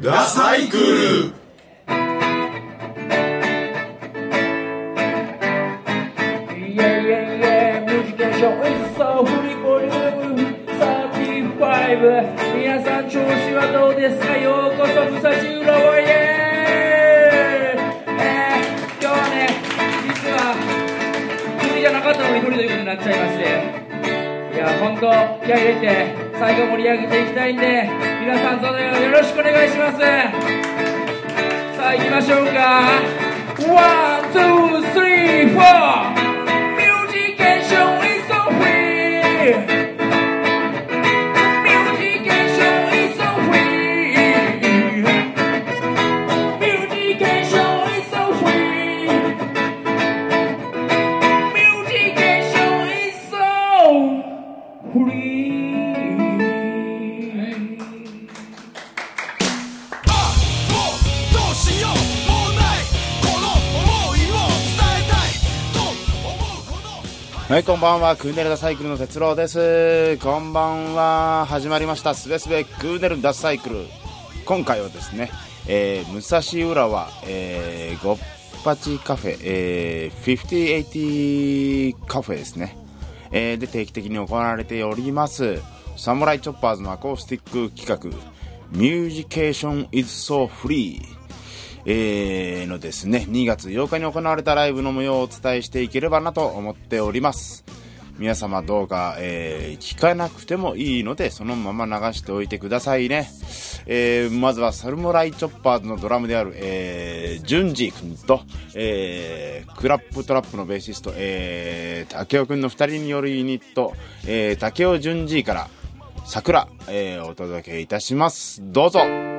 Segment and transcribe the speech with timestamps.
[0.00, 1.45] ダサイクル
[25.06, 25.12] 後
[25.46, 27.88] 気合入れて最後盛り上げていきたいんで
[28.20, 29.98] 皆さんそのよろしくお願いします。
[29.98, 32.90] さあ行きましょうか。
[33.72, 35.95] One、two、three、four
[67.48, 68.16] はい、こんばんは。
[68.16, 70.18] クーネルダサイクルの哲郎です。
[70.18, 71.46] こんばんは。
[71.48, 72.12] 始まりました。
[72.12, 73.86] すべすべクーネルダサイクル。
[74.44, 75.30] 今回はですね、
[75.68, 78.18] えー、武蔵浦和、えー、ごっ
[78.64, 82.76] ぱちカフェ、えー、5080カフェですね。
[83.30, 85.62] えー、で定期的に行われております、
[85.96, 88.10] サムライチョッパーズのアコースティック企画、
[88.76, 91.15] ミュージケーション is so free。
[91.88, 97.64] えーのですね、2月8日に行われたライブの模様をお伝えしていければなと思っております。
[98.18, 103.30] 皆様どうか、えー聞かなくてもいいので、そのまま流しておいてくださいね。
[103.86, 108.40] えーまずはサルモライチョッパーズのドラムである、えー、ジュンジ君と、
[108.74, 113.94] えークラップトラップのベーシスト、えー、竹雄君の2人によるユニット、
[114.26, 115.68] えー、竹雄ジュンジーから、
[116.24, 118.60] 桜、えーお届けいたします。
[118.64, 119.35] どうぞ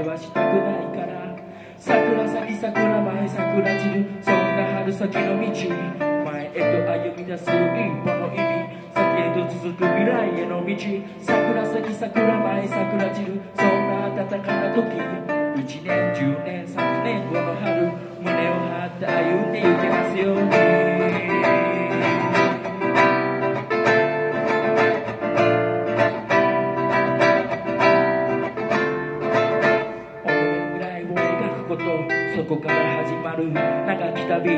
[0.00, 1.36] だけはしたくないから。
[1.76, 4.06] 桜咲き桜前桜散る。
[4.22, 5.46] そんな春先の道。
[6.24, 8.48] 前へと歩み出す一歩の意味。
[8.94, 10.72] 先へと続く未来への道。
[11.20, 13.40] 桜咲き桜前桜散る。
[13.54, 14.88] そんな暖かな時。
[14.88, 17.92] 1年10年3年後の春。
[18.20, 21.39] 胸を張って歩んでいけますように。
[32.50, 34.50] こから始まる長き旅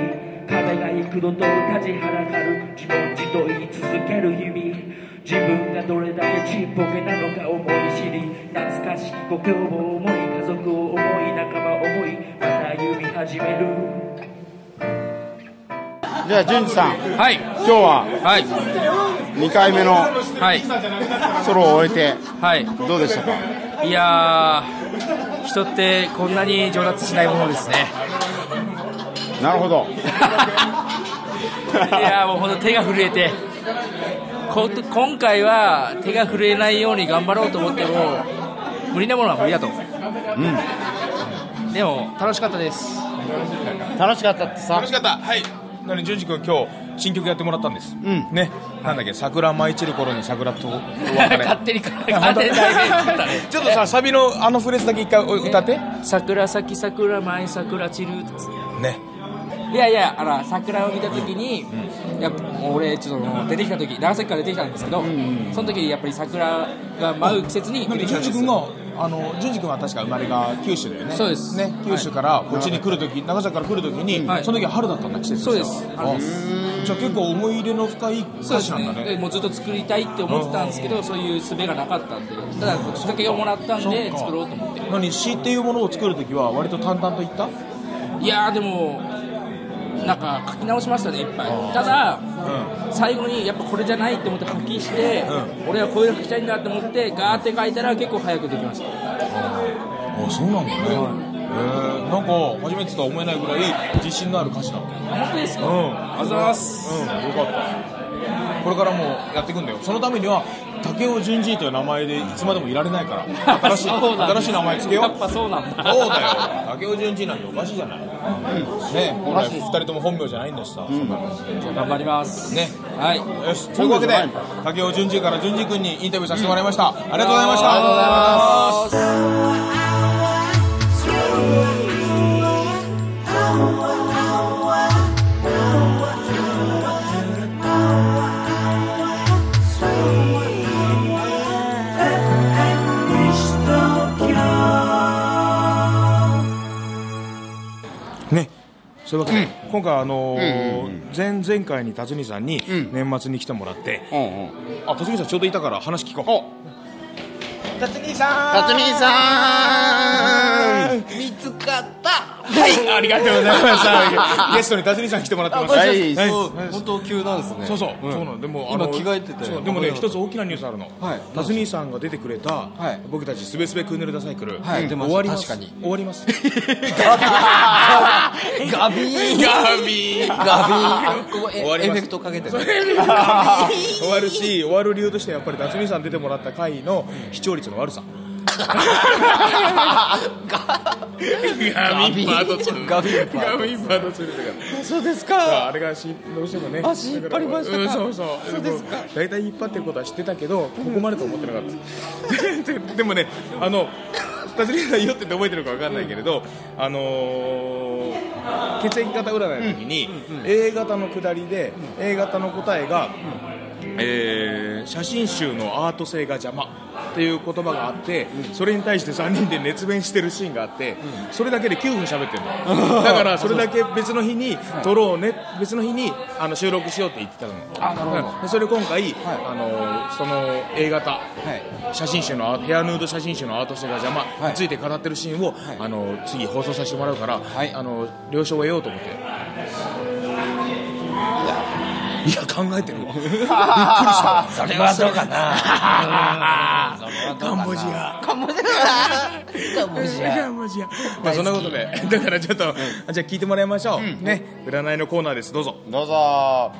[0.48, 2.72] 壁が幾度と立ちはだかる。
[2.74, 4.56] 自問自答言い続ける日々
[5.22, 11.02] 自分がどれだけちっぽけなのか思い知り懐かしき故郷を思い家族を思い
[11.36, 13.66] 仲間を思いまた歩み始める。
[16.28, 18.44] じゃあ、ジュンジさん、はい、今日ははい、
[19.38, 19.92] 2回目の
[20.40, 20.62] はい、
[21.44, 23.84] ソロを終えてはい、どうでしたか？
[23.84, 24.81] いやー、
[25.44, 27.86] 人ってこんなに上達しないものですね。
[29.42, 29.96] なるほど い
[32.02, 33.30] やー、もう本当手が震えて、
[34.52, 38.24] こ今回は手が震えないように頑張ろうと思っても、
[38.92, 39.68] 無理なものは無理だと。
[41.72, 43.02] でも、楽しかったです。
[43.98, 48.50] 楽しかったってさ楽しかったはいなので淳二君今日新曲やってもらったんです、ね。
[48.82, 50.80] なんだっけ桜舞い散る頃に桜とお別
[51.36, 51.38] れ。
[51.44, 51.80] 勝手に。
[53.50, 55.78] ちょっとさサビのあのフレーズだけ一回歌って。
[56.02, 58.10] 桜咲き桜舞い桜散る。
[58.80, 59.12] ね。
[59.72, 61.64] いやいや、あら、桜を見たときに、い
[62.20, 62.30] や
[62.62, 65.02] 俺、ちょっと出てきたとき、長崎から出てきたんですけど、
[65.52, 66.68] その時にやっぱり桜
[67.00, 67.88] が舞う季節に
[68.98, 71.16] あの淳二君は確か生まれが九州だよね。
[71.16, 71.56] そうです。
[71.56, 74.44] ね九州からこっちに来るとき、長崎から来るときに、はい。
[74.44, 75.84] その時は春だったんだ季節そうです。
[75.96, 76.16] あ
[76.84, 79.04] じゃあ結構思い入れの深い歌詞なんだね。
[79.04, 79.10] ね。
[79.12, 84.80] でもうずっと作りたいって思ってたんですけどそういう術がなかったんでただきっかけをもらったんで作ろうと思って。
[84.90, 87.48] 何詩っていうものを作るときは割と淡々と言った？
[88.20, 89.00] いやーでも
[90.06, 91.72] なんか書き直しましたねいっぱい。
[91.72, 92.18] ただ、
[92.90, 95.24] 最後にやっぱこれじゃないって思って書きして、
[95.68, 98.86] 俺はこういうの書きたいんだって思ってガーって書いたら結構早くできました。
[100.24, 103.60] あそうなんだね、えー、なんか初めてとは思えないぐらい
[103.96, 105.72] 自信のある歌詞だったよ本当ですか、うん。
[105.72, 106.90] ありがとうございます。
[106.92, 108.02] うんよかった。
[108.62, 109.04] これからも
[109.34, 109.78] やっていくんだよ。
[109.82, 110.44] そのためには
[110.82, 115.04] 竹尾淳二という名前でいつまでもいられないから新しい 新しい名前つけよう。
[115.04, 115.92] やっぱそうなんだ。
[115.92, 116.28] そうだよ。
[116.70, 117.98] 竹尾淳二なんておかしいじゃない、
[118.94, 121.28] ね本来2人とも本名じゃないんだしさ、そんなの
[121.74, 122.54] 頑張ります。
[122.54, 122.68] ね。
[122.98, 123.18] はい。
[123.18, 123.68] よし。
[123.70, 124.14] というわけで
[124.64, 127.72] 竹尾淳二から淳二君にインタビューさせてもらいました、ありがとうございました。
[127.72, 129.51] ありがとうございます
[149.12, 152.62] そういうわけで、今回あのー前々回に辰巳さんに
[152.92, 154.50] 年末に来てもらって、うんうん。
[154.86, 156.24] あ辰巳さんちょうどいたから話聞こう。
[157.78, 158.56] 辰巳さん。
[158.68, 159.10] 辰巳さ
[160.94, 161.01] ん
[161.72, 162.10] かった。
[162.42, 164.52] はいありがとうございました。
[164.56, 165.74] ゲストに辰巳さん来てもらってます。
[165.74, 166.14] はい。
[166.14, 166.28] はい。
[166.28, 167.66] 本当急なんですね。
[167.66, 171.20] そうそう、そうなのでも今着替えててでもね一つ大きなニュースあるの、はい。
[171.34, 173.00] 辰巳さんが出てくれた、はい。
[173.10, 174.88] 僕たちすべすべクーネルダサイクル、はい。
[174.88, 175.14] 出ました。
[175.14, 175.46] 終わります。
[175.46, 175.72] 確かに。
[175.80, 176.26] 終わります。
[176.26, 176.32] ガ
[178.90, 179.40] ビー。
[179.40, 180.28] ガビー。
[180.28, 181.52] ガビー。
[181.52, 181.98] 終わります。
[181.98, 182.64] エフェクトかけてね。
[184.00, 188.02] 終わるし終わる理由としてはやっぱり辰巳さん出てもらった回の視聴率の悪さ
[191.74, 193.30] ガビンパート2ガビンパー。
[193.30, 194.78] トガビンパート2だか。
[194.78, 195.68] らそうですまあか。
[195.68, 196.82] あれがしどうしてもね。
[196.84, 197.78] 足引っ張りましたか。
[197.78, 198.50] うんそうそう。
[198.50, 198.96] そうですか。
[199.14, 201.72] 大体引っ張ってることは知ってたけどここまでと思ってなかった。
[202.72, 203.26] ででもね
[203.60, 203.88] あの
[204.56, 206.42] 辰巳さん酔ってて覚えてるか分かんないけれど、
[206.78, 208.12] あのー
[208.82, 210.08] 血液型占いの時に、
[210.44, 213.10] A 型の下りで A 型の答えが、
[213.82, 216.68] えー写真集のアート性が邪魔
[217.12, 220.96] っていう言葉があって、それに対して3人で熱弁してるシーンがあって、
[221.30, 223.02] それだけで9分喋ってるの。
[223.02, 227.52] だからそれだけ別の日に撮ろうね別の日にあの収録しようって言ってたの。
[227.80, 228.48] あなるほど。
[228.48, 231.20] それ今回、あのその A 型、
[231.92, 237.72] 写真集のアヘアヌード写真集のアート性が邪魔について語ってるシーンを、あの次放送させてもらうから、はい。
[237.74, 240.11] あの了承を得ようと思って
[242.24, 243.12] いや考えてるわ。
[243.18, 244.46] びっくりしたわ。
[244.50, 245.56] それはどうかな。
[247.38, 248.20] カンボジア。
[248.22, 248.62] カンボジア。
[249.76, 250.36] カンボジア。
[250.36, 250.86] カンボジア
[251.24, 251.86] まあそんなことで。
[252.10, 252.64] だからちょっと、
[253.12, 254.42] じゃあ聞いてもらいましょう、ね。
[254.66, 255.52] 占いのコーナーです。
[255.52, 255.76] どうぞ。
[255.88, 256.72] どうぞ。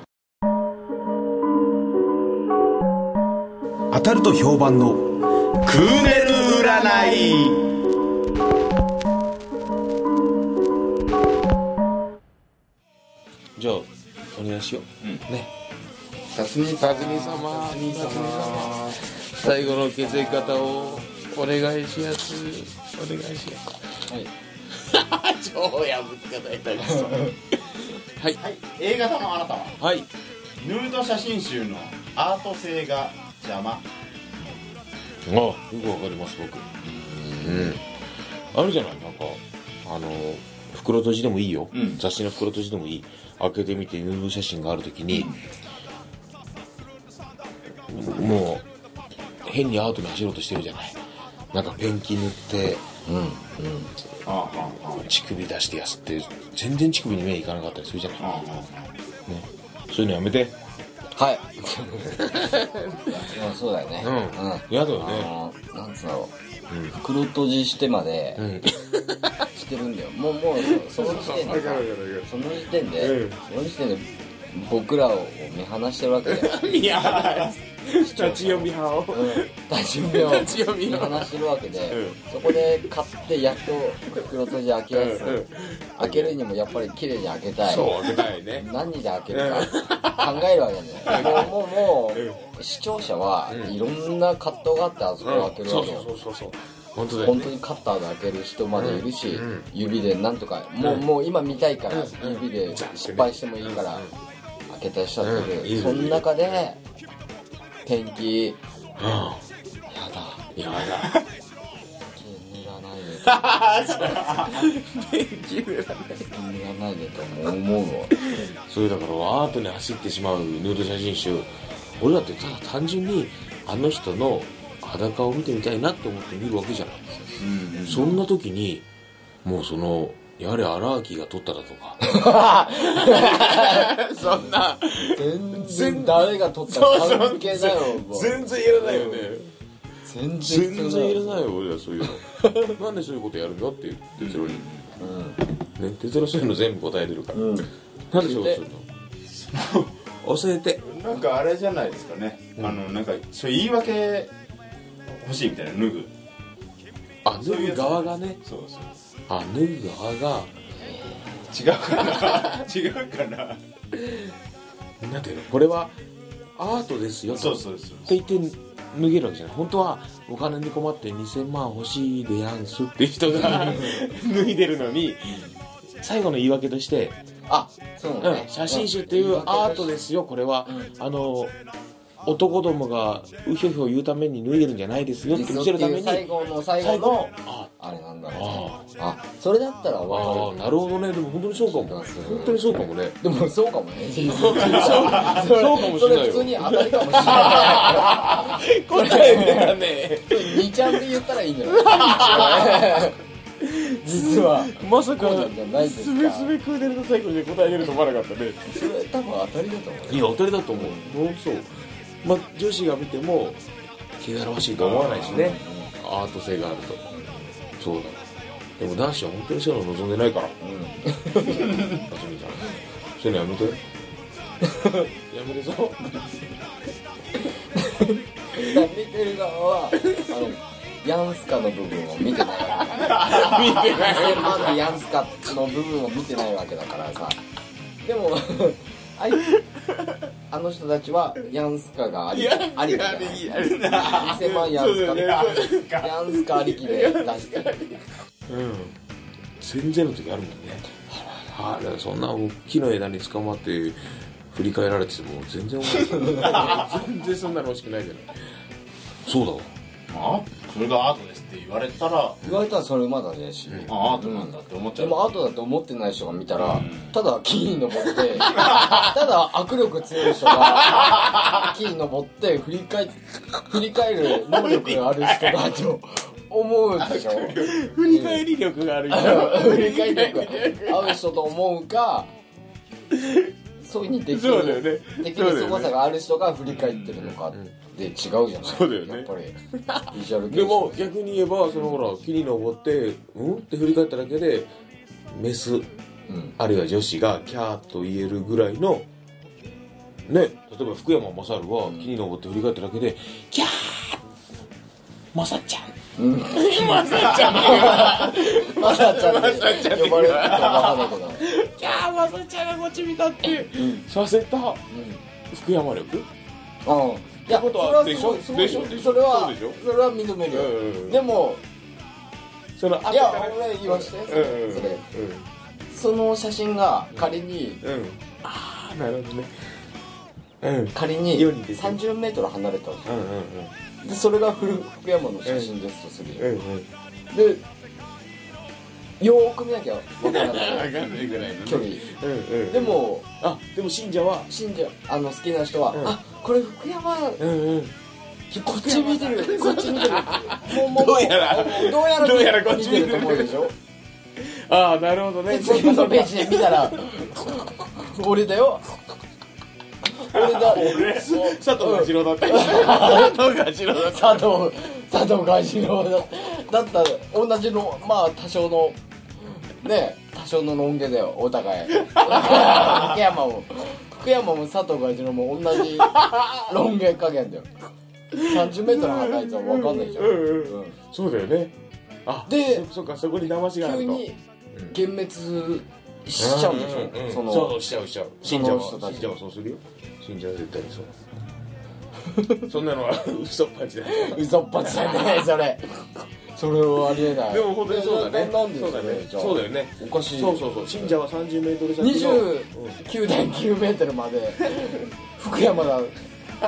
[3.92, 4.92] 当たると評判の
[5.66, 7.12] クーネル占
[7.68, 7.72] い。
[13.58, 13.74] じゃあ
[14.42, 15.46] お願いしよう、ね。
[16.36, 17.68] 辰巳辰巳様。
[17.68, 18.90] 辰巳様。
[19.42, 20.98] 最後の血液型を
[21.36, 22.34] お願いしやす。
[23.02, 24.12] お願いしやす。
[24.12, 24.26] はい。
[25.55, 27.08] 超破っていただいたですは
[28.31, 29.67] い、はい、A 型のあなたは？
[29.81, 30.05] はい。
[30.67, 31.76] ヌード写真集の
[32.14, 33.10] アート性が
[33.43, 33.70] 邪魔。
[33.72, 33.81] あ
[35.31, 36.56] あよくわかります僕。
[37.48, 37.74] うん。
[38.55, 38.93] あるじゃない？
[39.00, 39.24] なんか
[39.88, 40.10] あの
[40.74, 43.05] 袋閉じでもいいよ、雑誌の袋閉じでもいい
[43.43, 45.27] 開けてみてヌード写真があるときに、
[48.20, 48.61] も
[49.46, 50.94] う変にアートに走ろうとしてるじゃない。
[51.53, 52.77] なんかペンキ塗って
[55.08, 56.25] 乳首出してやすって
[56.56, 58.29] 全然乳首に目いかなかったりするじゃない、ね、
[59.93, 60.49] そういうのやめて。
[61.17, 61.39] はい。
[63.34, 64.03] でもそうだよね。
[64.06, 64.17] うん。
[64.17, 64.61] うん。
[64.70, 65.22] だよね。
[65.22, 66.53] のなんつうんだろう。
[66.99, 68.63] 袋閉じしてまでうん
[69.72, 70.10] してるんだよ。
[70.10, 70.56] もうもう
[70.88, 71.74] そその時点でさ
[72.31, 73.96] その時点でその時点で
[74.70, 75.26] 僕らを
[75.56, 76.84] 見放してるわけだよい。
[76.84, 77.52] や
[77.84, 79.05] 立ち読み派を。
[79.08, 79.76] うん。
[79.76, 80.02] 立ち
[80.64, 83.72] 読みを見放してるわけで、そこで買ってやっと
[84.20, 85.46] 袋閉じ開けやす、
[85.98, 87.74] 開けるにもやっぱり綺麗に開けたい。
[87.74, 88.64] そう開けたいね。
[88.72, 96.50] 何で開けるか考えるわけだよもうもうもう視聴者はいろんな葛藤があってあそこを開けるそうわけよそうそうそう
[96.94, 97.27] 本当ね。
[97.27, 99.39] 本当にカッターで開ける人までいるし、
[99.72, 103.99] 指でなんとかもうもう今見たいから指で失敗してもいいから
[104.72, 106.77] 開けた人だっている、その中で
[107.87, 108.46] ペンキ。
[108.49, 108.55] や
[110.15, 110.22] だ。
[110.55, 110.77] いやだ。
[112.53, 113.05] 塗らないで。
[115.11, 118.06] ペンキ塗らないでと思うわ
[118.69, 121.39] それだからアートに走ってしまうヌード写真集。
[122.01, 123.29] 俺だってただ単純に
[123.67, 124.43] あの人の
[124.93, 126.94] 裸を見てみたいなって思って見るわけじゃない、
[127.87, 128.82] そんな時に
[129.44, 131.96] もうそのやれ荒木が取っただとか。
[134.15, 134.77] そんな。
[135.17, 137.81] 全然誰が取ったか関係ないよ
[138.20, 139.19] 全然いらないよね。
[140.05, 142.08] 全全然然いらないよ俺はそういうの。
[142.87, 147.63] なんでそういうことやるんだっていう哲郎に、ね哲郎そういうの全部答えてるから、なんで
[148.13, 148.67] そういうことする
[149.81, 150.37] の？
[150.37, 150.81] 教えて。
[151.03, 154.29] なんかあれじゃないですかね、あのなんかそういう言い訳
[155.22, 156.08] 欲しいみたいな脱ぐ。
[157.24, 158.38] あ脱ぐ側がね。
[158.43, 158.81] そうそう。
[159.29, 160.44] あ脱ぐ側が。
[161.58, 162.64] 違うかな。
[162.74, 163.56] 違うかな。
[165.12, 165.43] なんていうの？
[165.50, 165.91] これは
[166.58, 168.56] アートですよそうそうそうって言って
[169.00, 169.56] 脱げるわけじゃない。
[169.56, 169.98] 本当は
[170.29, 173.67] お金に困って2000万欲しいでやんすって人が
[174.34, 175.14] 脱いでるのに
[176.02, 177.10] 最後の言い訳として
[177.48, 180.24] あそううんね写真集っていうアートですよ。
[180.24, 181.46] これは、あの
[182.26, 188.41] 男どもがうひょひょ言うために脱いでるんじゃないですよって見せるために最後の最後ののああれなんだろう
[189.00, 189.24] ああ。
[189.41, 191.12] それだったらあわかなるほどね。
[191.12, 191.84] でも本当にそうかも。
[191.84, 192.05] 本
[192.46, 193.05] 当にそうかもね。
[193.05, 194.08] るでもそうかもね。
[194.12, 194.67] そうか
[195.88, 198.82] もしれない普通に当たりかもしれない。
[198.88, 200.19] 答えだね。
[200.31, 201.72] 2ちゃんで言ったらいいんじゃな
[203.08, 203.12] い？
[204.06, 204.64] 実は。
[204.88, 205.48] まさかすか
[205.88, 208.52] すべすべクーデルの最後で答えれると思わなかったね。
[208.74, 210.84] それ多分当たりだと思ういや当たりだと思う。
[211.17, 211.55] 本当そう
[212.24, 213.52] まあ女子が見ても
[214.20, 215.52] 汚らわしいと思わないしね。
[216.05, 216.94] アート性があると。
[217.81, 218.02] そうだ。
[218.81, 220.46] でも男子は本当にそういうの望んでないから。
[220.46, 222.50] あすみさん。
[223.20, 223.64] そういうのやめて。
[225.36, 225.72] やめるぞ。
[228.08, 229.96] 見てる側はあ
[230.41, 230.48] の
[231.06, 234.14] ヤンスカの部分を見てないわけだ 見てない。
[234.14, 237.29] 2000万でヤンスカの部分を見てないわけだからさ。
[238.06, 238.36] でも
[239.19, 239.32] あい。
[240.52, 243.64] あの人たちはヤンスカがありありきじゃない
[244.36, 247.74] 2000万ヤンスカでヤンスカありきで出してる
[248.50, 248.72] うん
[249.60, 250.56] 全然の時あるもんね
[251.52, 253.92] はあ、そんな大きな枝に捕まって
[254.52, 256.06] 振り返られてても全然面白い
[257.06, 258.22] 全然そんなの欲しくないじゃない
[259.26, 259.60] そうだわ
[260.36, 260.40] あ
[260.72, 265.08] それがアートですって言われたら言われたらそれまだねし、あアートなんだって思っちゃう。
[265.08, 266.81] でもアートだと思ってない人が見たら、
[267.12, 273.08] ただ木に登って ただ握力強い人が木に登って振り返
[273.69, 276.00] 振り返る能力がある人だと
[276.48, 277.31] 思うでしょ。
[277.94, 279.19] 振り返り力がある人。
[279.70, 280.46] 振り返り力
[280.91, 282.24] が合う人と思うか
[283.84, 284.81] そういうふうにできそうだよね。
[284.81, 287.52] るできる凄さがある人が振り返ってるのか
[287.99, 288.51] で違うじゃない。
[288.65, 289.15] そうだよね。
[289.17, 289.44] やっぱり。
[290.19, 293.55] ビジュアル系でも逆に言えばそのほら木に登ってうん？
[293.56, 294.67] って振り返っただけで
[295.41, 295.82] メスうん。
[296.58, 299.03] あるいは女子がキャーと言えるぐらいの
[300.29, 303.17] ね例えば福山雅治は木に登って振り返っただけで
[303.51, 303.69] キャー
[305.34, 305.82] まさちゃん。
[306.25, 306.41] うん。
[306.87, 307.55] まさちゃん。
[308.81, 309.37] まさちゃん。
[309.37, 311.31] って呼ばれるかわかんないけど。
[311.79, 313.67] キャーまさちゃんがこっち見たって
[314.08, 314.75] させた
[315.55, 316.19] 福山力？
[316.19, 316.20] う
[317.17, 318.34] んいやことはでしょ？
[318.37, 318.84] でしょ？
[319.03, 319.51] それは
[319.84, 321.11] それは認めるよ、うんうんうん。
[321.11, 321.56] でも
[322.79, 324.27] そのいや俺言わして。
[324.27, 324.96] それ,、うんうんそれ
[325.94, 327.79] その写真が仮に
[328.43, 329.44] ああなるほどね。
[330.63, 330.89] うん。
[330.89, 337.37] 仮に世に出てる30メートル離れたんですようんうんでそれが福福山の写真ですとするよ、うんうん。
[337.37, 337.56] で
[339.22, 341.56] よーく見なきゃわからない分かんないぐらい。
[341.56, 341.91] の距離。
[342.72, 346.08] でもあでも信者は信者あの好きな人は、うん。
[346.08, 347.82] あこれ福山うんうん。
[348.64, 349.58] こっち見てる。
[349.58, 350.10] こっち見てる。
[351.06, 351.56] どうやら。
[351.91, 353.69] どうやらどうやらこっち見てると思うでしょ。
[354.69, 355.58] ああなるほどね。
[355.58, 356.91] で 次のページで見たら
[358.26, 358.81] 俺だよ。
[360.34, 360.74] 俺だ。
[360.74, 361.14] 俺？
[361.14, 362.48] 佐藤が次郎だった。
[362.48, 364.08] 佐藤が次郎だ。
[364.08, 364.76] った佐藤
[365.10, 366.10] 佐藤蛾次郎だ。
[366.70, 368.93] だったら同じのまあ多少の
[369.89, 371.89] ね多少のロン毛だよお互い。
[371.89, 373.62] 福山も
[374.20, 375.98] 福山も佐藤蛾次郎も同じ
[376.72, 377.62] ロン毛加減だよ。
[378.32, 380.93] 30メートル離れたら分かんないじゃん、うんうんうん。
[381.12, 381.70] そうだよね。
[382.24, 384.19] あでそそっかそこに騙しがあると。
[384.94, 385.82] 急に幻滅
[386.27, 387.32] しちゃうんでしょ、うんうんうん。
[387.32, 387.81] そのそう。
[387.81, 388.27] しちゃうしちゃう。
[388.41, 389.20] 信者はその人たち。
[389.20, 389.77] 信者はそうするよ。
[390.20, 391.05] 信者は絶対にそう。
[392.70, 393.10] そんなのは
[393.43, 394.36] 嘘っぱちだよ。
[394.39, 395.79] 嘘っぱちだねそれ
[396.62, 397.54] それはありえない。
[397.54, 398.46] でも本当にそうだね。
[398.46, 399.26] ななんでそうだね。
[399.28, 399.88] そうだよね。
[400.00, 400.86] おかしいそうそうそう。
[400.86, 402.54] 信者は30メートル先の
[403.02, 404.54] 29.9メートルまで。
[405.42, 405.98] 福山だ。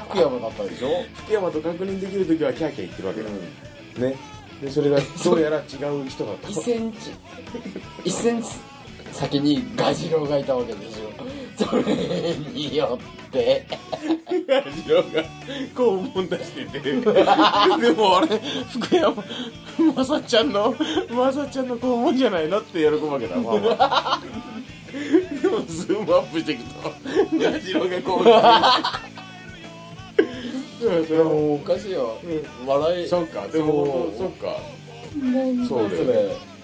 [0.09, 4.17] 福山だったでしょ、福山と確認できる時はキャーキャー言ってるわけだ、ね。
[4.61, 6.99] でそれが どうやら違う人だと1センチ。
[8.05, 8.49] 1センチ
[9.13, 11.65] 先にガジロウがいたわけでしょ。
[11.65, 11.95] それ
[12.53, 15.25] によって次郎が
[15.75, 16.93] 肛門出してて。
[17.01, 18.41] でもあれ
[18.73, 19.25] 福山
[19.95, 20.75] まさちゃんの
[21.11, 23.35] まさちゃんの肛門じゃないのって喜ぶわけだ。
[23.37, 24.21] ファンは
[25.43, 26.93] でもズームアップしていくと
[27.39, 28.23] ガジロがこうう。
[31.03, 32.19] んそれはもうおかしいよ。
[32.67, 34.59] 笑いそっかでもそっか。
[35.69, 36.55] そうだよね。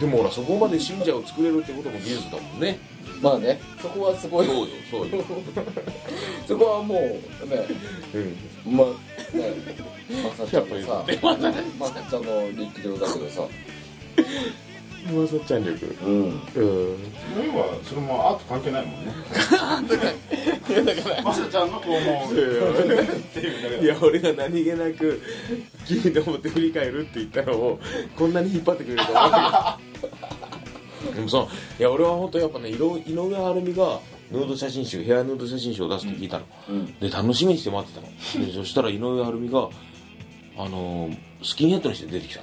[0.00, 2.78] でもほらそこまで信者を作れるってことも技術だもんね
[3.22, 4.46] まあねそこはすごい。
[4.46, 5.24] そうよそうよ。
[6.46, 7.66] そこはもうね。
[8.14, 8.76] うん。
[8.76, 9.52] まあね。
[10.22, 10.92] まさちゃんのさ。
[10.92, 11.18] やっぱり
[11.78, 13.42] まさちゃんの力量だけどさ。
[15.12, 15.86] まさちゃん力。
[16.04, 16.12] うん。
[16.12, 16.40] うん。
[16.54, 19.04] 要はそれもアート関係ないもん。
[19.06, 19.12] ね
[21.24, 23.84] まさちゃんのこうもう。
[23.84, 25.22] いや俺が何気なく
[25.86, 27.80] 君と思って振り返るって言ったのを
[28.16, 29.78] こんなに引っ張ってくれると思わな
[31.16, 31.46] でもさ
[31.78, 36.44] いや俺は本当やっぱね井上晴美がヌード写真集ヘアヌード写真集を出すって聞いたの、
[37.00, 38.06] で楽しみにして待ってた
[38.38, 38.46] の。
[38.46, 39.68] でそしたら井上晴美が
[40.58, 42.40] あのースキンヘッドにして出てきた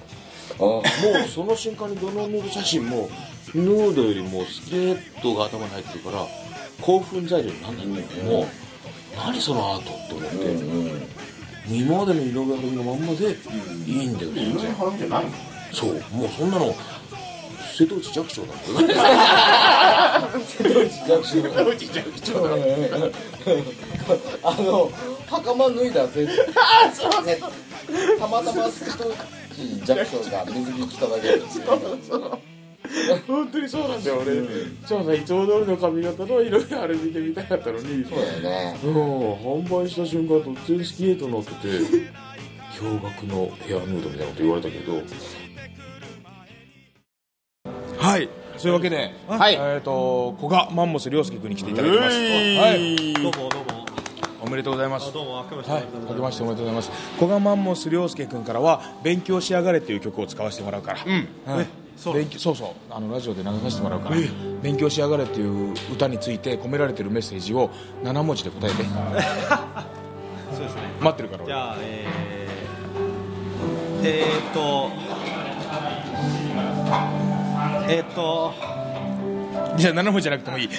[0.59, 0.65] の。
[0.65, 0.83] もう
[1.29, 3.09] その瞬間にどのヌード写真も
[3.53, 6.25] ヌードよりもスキンヘッドが頭に入ってるから
[6.81, 8.47] 興奮材料になんないんだけども、
[9.15, 10.55] 何そのアートって思って、
[11.67, 13.35] 今までの井上晴美のまんまで
[13.85, 14.73] いいんだよ全然。
[14.73, 15.31] 払うんじゃないの？
[15.71, 15.93] そう。
[16.11, 16.73] もうそんなの
[17.75, 22.33] 瀬戸内寂聴だもん瀬戸内寂聴
[24.43, 24.91] あの
[25.27, 26.25] 袴脱いだぜ。
[26.25, 26.33] ね。
[28.19, 29.15] たまたま瀬戸内
[29.85, 31.49] 寂聴が水着着ただけで。
[31.49, 32.39] すよ
[33.27, 34.41] 本当にそうなんだよ俺、
[34.85, 38.05] そうさいつも通りの髪型の井上晴美で見たかったのに。
[38.05, 38.77] そうだよね。
[38.83, 38.93] うん
[39.63, 41.67] 販売した瞬間突然スキンヘッドになってて
[42.79, 45.01] 驚愕のヘアヌードみたいなこと言われたけど
[48.03, 48.29] はい。
[48.57, 49.55] そういうわけで、はい。
[49.57, 53.13] えっ、と古賀マンモス涼介君に来ていただきます、はい。
[53.13, 53.85] どうもどうも。
[54.41, 55.13] おめでとうございます。
[55.13, 56.91] どうも明けましてはい、明けましておめでとうございます。
[57.15, 60.99] 古賀マンモス涼介君からは「勉強しやがれ」っていう曲を使わせてもらうから、
[61.53, 61.67] はい。
[61.95, 62.69] そう勉強そうそう。
[62.89, 64.17] あのラジオで流させてもらうから
[64.61, 67.69] 「勉強しやがれ」っていう歌について込められてるメッセージを
[68.03, 68.83] 7文字で答えて。
[70.51, 70.81] そうですね。
[70.99, 71.53] 待ってるから俺。
[71.53, 74.89] じゃあえー、えー、っと
[77.87, 78.53] えー、っと
[79.77, 80.69] じゃあ7文字じゃなくてもいい。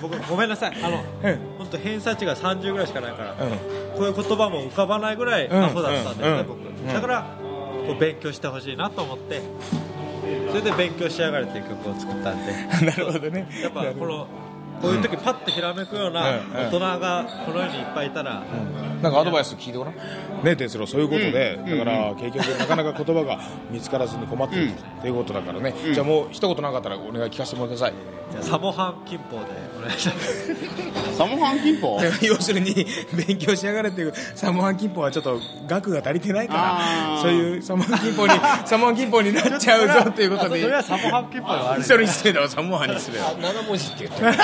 [0.00, 0.76] 僕 ごめんなさい。
[0.82, 1.38] あのうん。
[1.58, 3.36] 本当偏差値が30ぐらいしかないから、うん。
[3.36, 6.58] こういう言葉も浮かばないぐらいアホだったんですね、僕。
[6.92, 7.26] だから
[7.86, 9.40] こう勉強してほしいなと思って。
[10.48, 12.52] それで「勉強しやがれ」っていう曲を作ったんで。
[12.86, 13.48] なるほどね。
[13.62, 14.26] やっぱこの
[14.80, 18.42] こういう時パッとひらめくようなうん大人がこの世にいっぱいいたら、
[19.02, 19.94] なんかアドバイス聞いてごらん。
[20.44, 23.38] ね哲郎そういうことで、だから結局なかなか言葉が
[23.70, 27.94] 見つからずに困ってるっていうことだからね、じゃあもう一言なかったらお願い聞かせてもらってください
[28.34, 30.54] じゃあサモハン金峰でお願いします。
[31.16, 32.86] サモハン金峰要するに
[33.26, 41.84] 勉強しやがれっていうサモハン金峰はちょっと額が足りてないからそういうサモハン金峰に サモハン金峰になっちゃうぞっていうことそでれはサモハン金峰がある。
[41.84, 43.32] それに失礼だわサモハンに失礼だわ。
[43.38, 44.34] 7文字って言っ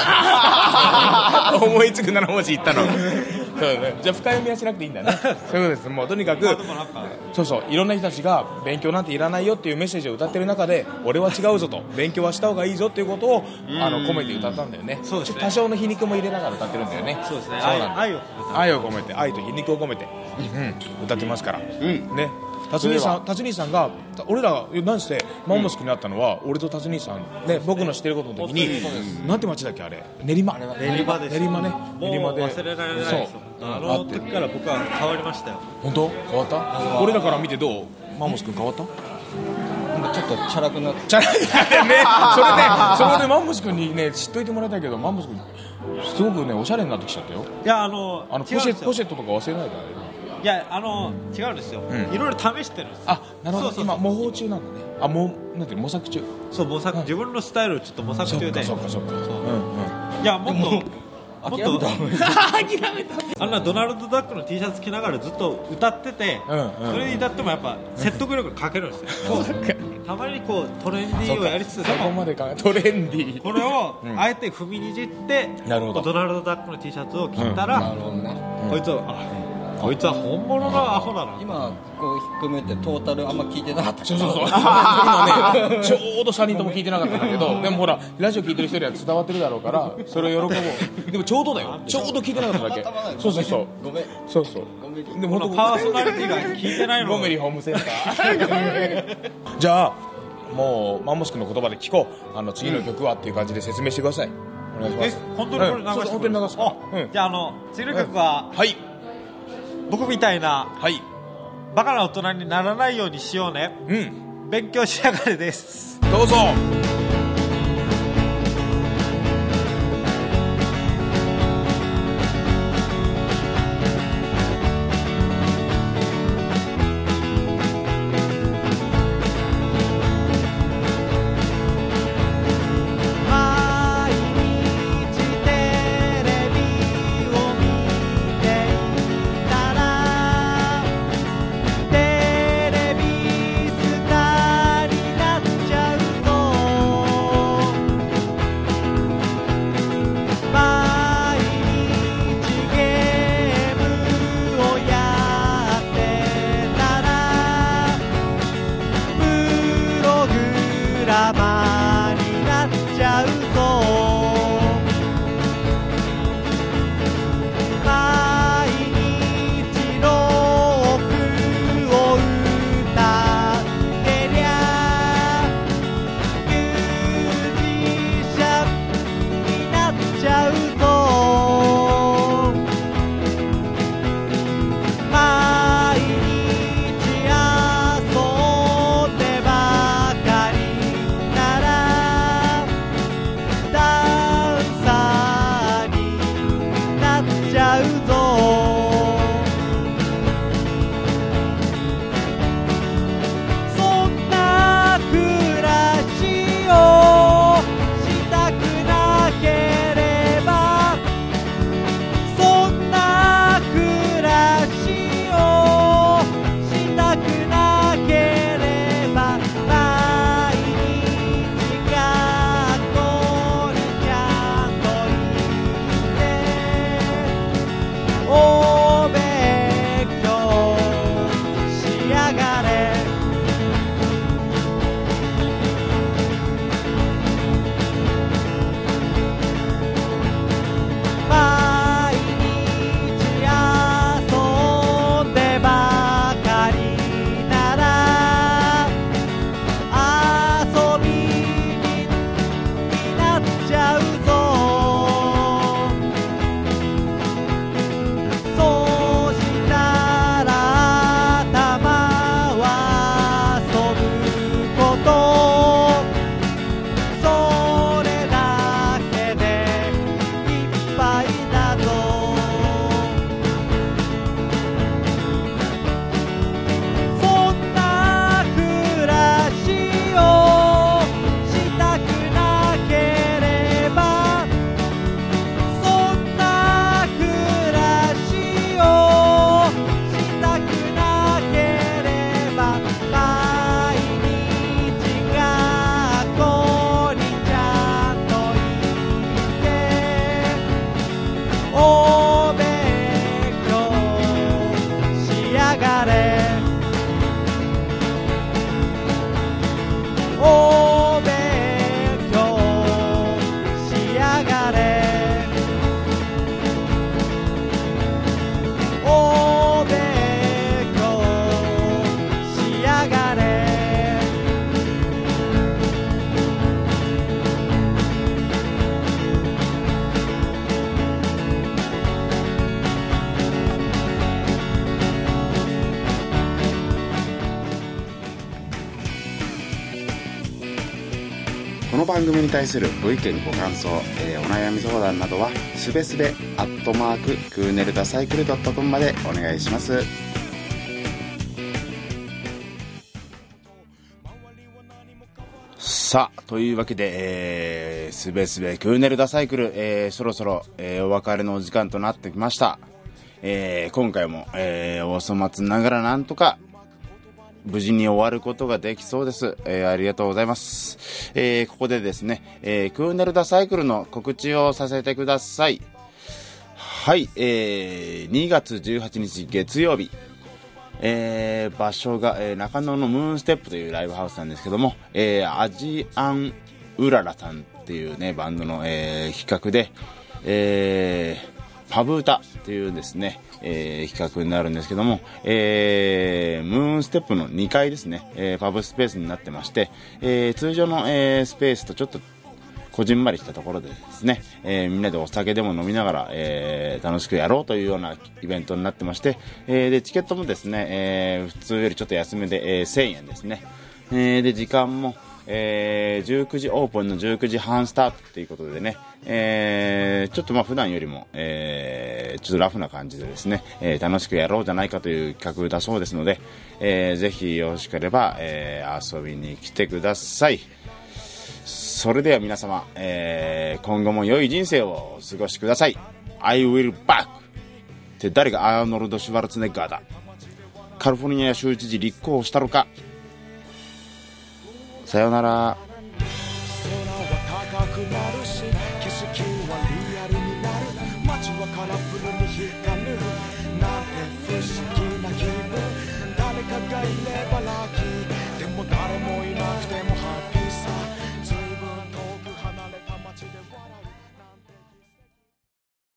[1.74, 2.82] 思いつく7文字言ったの
[3.66, 3.94] ね。
[4.02, 5.12] じゃあ深読みはしなくていいんだね。
[5.22, 5.88] そういうことです。
[5.88, 6.46] もうとにかく
[7.32, 13.44] そうそういろんな人たちが勉強なんていらないよっていうメッセージを歌ってる中で俺は違うぞと 勉強はした方がいいぞっていうことを
[13.80, 14.98] あの込めて歌ったんだよね。
[15.02, 15.40] そうですね。
[15.40, 17.18] 多少の皮肉も入れながら歌ってるんだよね。
[17.22, 17.56] そうですね。
[17.60, 17.80] 愛
[18.54, 18.80] 愛を。
[18.80, 20.06] 込めて愛と皮肉を込めて、
[20.38, 22.30] うん、歌ってますから、ね
[22.70, 23.90] 辰兄さん辰兄さんが
[24.26, 30.04] 俺ら何してマンモスクになったのは、俺と辰兄さん、ね、僕の知ってることの時になんて町だっけあれ？
[30.22, 30.58] 練馬。
[30.58, 31.72] 練馬です練馬ね。
[32.00, 32.42] 練馬で。
[32.42, 33.28] 忘れられないですよ。
[33.60, 33.68] そう。
[33.68, 35.56] あの時から僕は変わりましたよ。
[35.82, 36.08] 本当？
[36.08, 37.00] 変わった？
[37.00, 37.86] 俺らから見てどう？
[38.18, 38.84] マンモス君変わった？
[38.84, 45.40] なんかちょっとチャラくなってじゃあね、それで、それでマンモス君にね、知っといてもらいたいけど、マンモス君、
[46.16, 47.44] すごくね、おしゃれになってきちゃったよ。
[47.64, 50.09] いやあのあの、ポシェポシェットとか忘れないであれ。
[50.42, 52.14] いやあの違うんですよ、ん。
[52.14, 53.04] いろいろ試してるんですよ。
[53.06, 54.72] あ、なるほど、そうそう今、模倣中なんだね。
[55.00, 55.82] あ、もう、なんていうの？
[55.82, 56.20] 模索中？
[56.50, 56.96] そう模索。
[56.98, 59.12] 自分のスタイルをちょっと模索そっか中でそっかそっか。
[59.12, 59.14] う。
[59.14, 59.22] んう
[60.22, 60.24] ん。
[60.24, 61.00] いやもっともっと
[63.40, 66.92] あんなドナルド・ダックの T シャツ着ながらずっと歌ってて、うんうん。
[66.92, 69.36] それに歌ってもやっぱ説得力が欠けるんですよ、
[70.06, 73.42] たまにこうトレンディーをやりつつでそこもまでか、トレンディー。
[73.42, 76.02] これをあえて踏みにじって、なるほど。
[76.02, 78.36] ドナルド・ダックの T シャツを着たら、なるほどね。
[78.68, 79.49] こいつはあ
[79.80, 84.04] こいつは本物のアホだな今こう引っ込めてトータルあんま聞いてなかった。
[84.04, 84.48] そうそうそう。
[84.48, 90.60] 今ね、ちょうど3人とも聞いてなかったんだけど、でもほら、ラジオ聞いてる人には伝わってるだろうから、それを喜ぼ
[91.08, 91.10] う。
[91.10, 91.80] でもちょうどだよ。
[91.86, 92.84] ちょうど聞いてなかっただけ。
[93.18, 93.66] そうそうそう。
[93.82, 94.04] ごめん。
[94.26, 94.64] そうそう。
[94.82, 95.20] ごめん。
[95.20, 97.10] でもパーソナリティが聞いてないの。
[97.10, 99.92] ゴメリホームセンターじゃあ
[100.54, 102.38] もうマンモス君の言葉で聞こう。
[102.38, 104.30] あの次の曲はっていう感じで説明してください。
[104.78, 105.16] お願いします。
[105.16, 106.62] え本当にこれ流してうん本当に流すか
[106.92, 107.00] ら。
[107.00, 107.12] うん。
[107.12, 108.89] じゃああの次の曲は、はい
[109.90, 111.02] 僕みたいなはい。
[111.74, 113.76] バカな大人にならないようにしようね。
[113.86, 114.50] うん。
[114.50, 116.00] 勉強しやがれです。
[116.10, 116.79] どうぞ
[342.30, 343.88] 組に対するご意見ご感想、
[344.20, 350.02] えーお悩み相談などはすべすべアットマーククーネルダサイクルドットコムまでお願いします。
[355.78, 357.10] さあというわけで、
[358.06, 362.78] えー、すべすべクーネルダサイクル、えーそろそろ、えーお別れのお時間となってきました、
[363.42, 366.58] えー今回も、えーお粗末ながらなんとか
[367.64, 369.56] 無事に終わることができそうです。
[369.64, 371.32] えーありがとうございます。
[371.34, 375.80] えーここでですね、えークーネルダサイクルの告知をさせてください。
[376.76, 380.10] はい、えー2月18日月曜日、
[381.00, 386.52] えー場所が、えー中野のムーンステップというライブハウスなんですけども、えーアジアン
[386.98, 389.90] ウララさんっていうね、バンドの、えー企画で、
[390.44, 402.20] えーパブ歌っていうですね、えー企画になるんですけども、えームーンステップの2階ですね、えーパブスペースになってまして、えー通常の、えースペースとちょっと
[402.92, 413.62] こじんまりしたところでですね、えーみんなでお酒でも飲みながら、えー楽しくやろうというようなイベントになってまして、えーでチケットもですね、えー普通よりちょっと安めで、えー1000円ですね、
[414.12, 415.14] えーで時間も、
[415.52, 426.40] えー19時オープンの19時半スタートということでね、えーちょっとまあ普段よりも、えーちょっとラフな感じでですね、えー楽しくやろうじゃないかという企画だそうですので、
[426.78, 430.60] えーぜひよろしければ、えー遊びに来てください。
[431.64, 435.98] それでは皆様、えー今後も良い人生をお過ごしください。
[436.40, 437.24] I will back!
[437.24, 437.28] っ
[438.20, 440.02] て誰がアーノルド・シュワルツネッガーだ
[440.98, 442.86] カリフォルニア州知事立候補したのか
[445.10, 445.76] さよなら。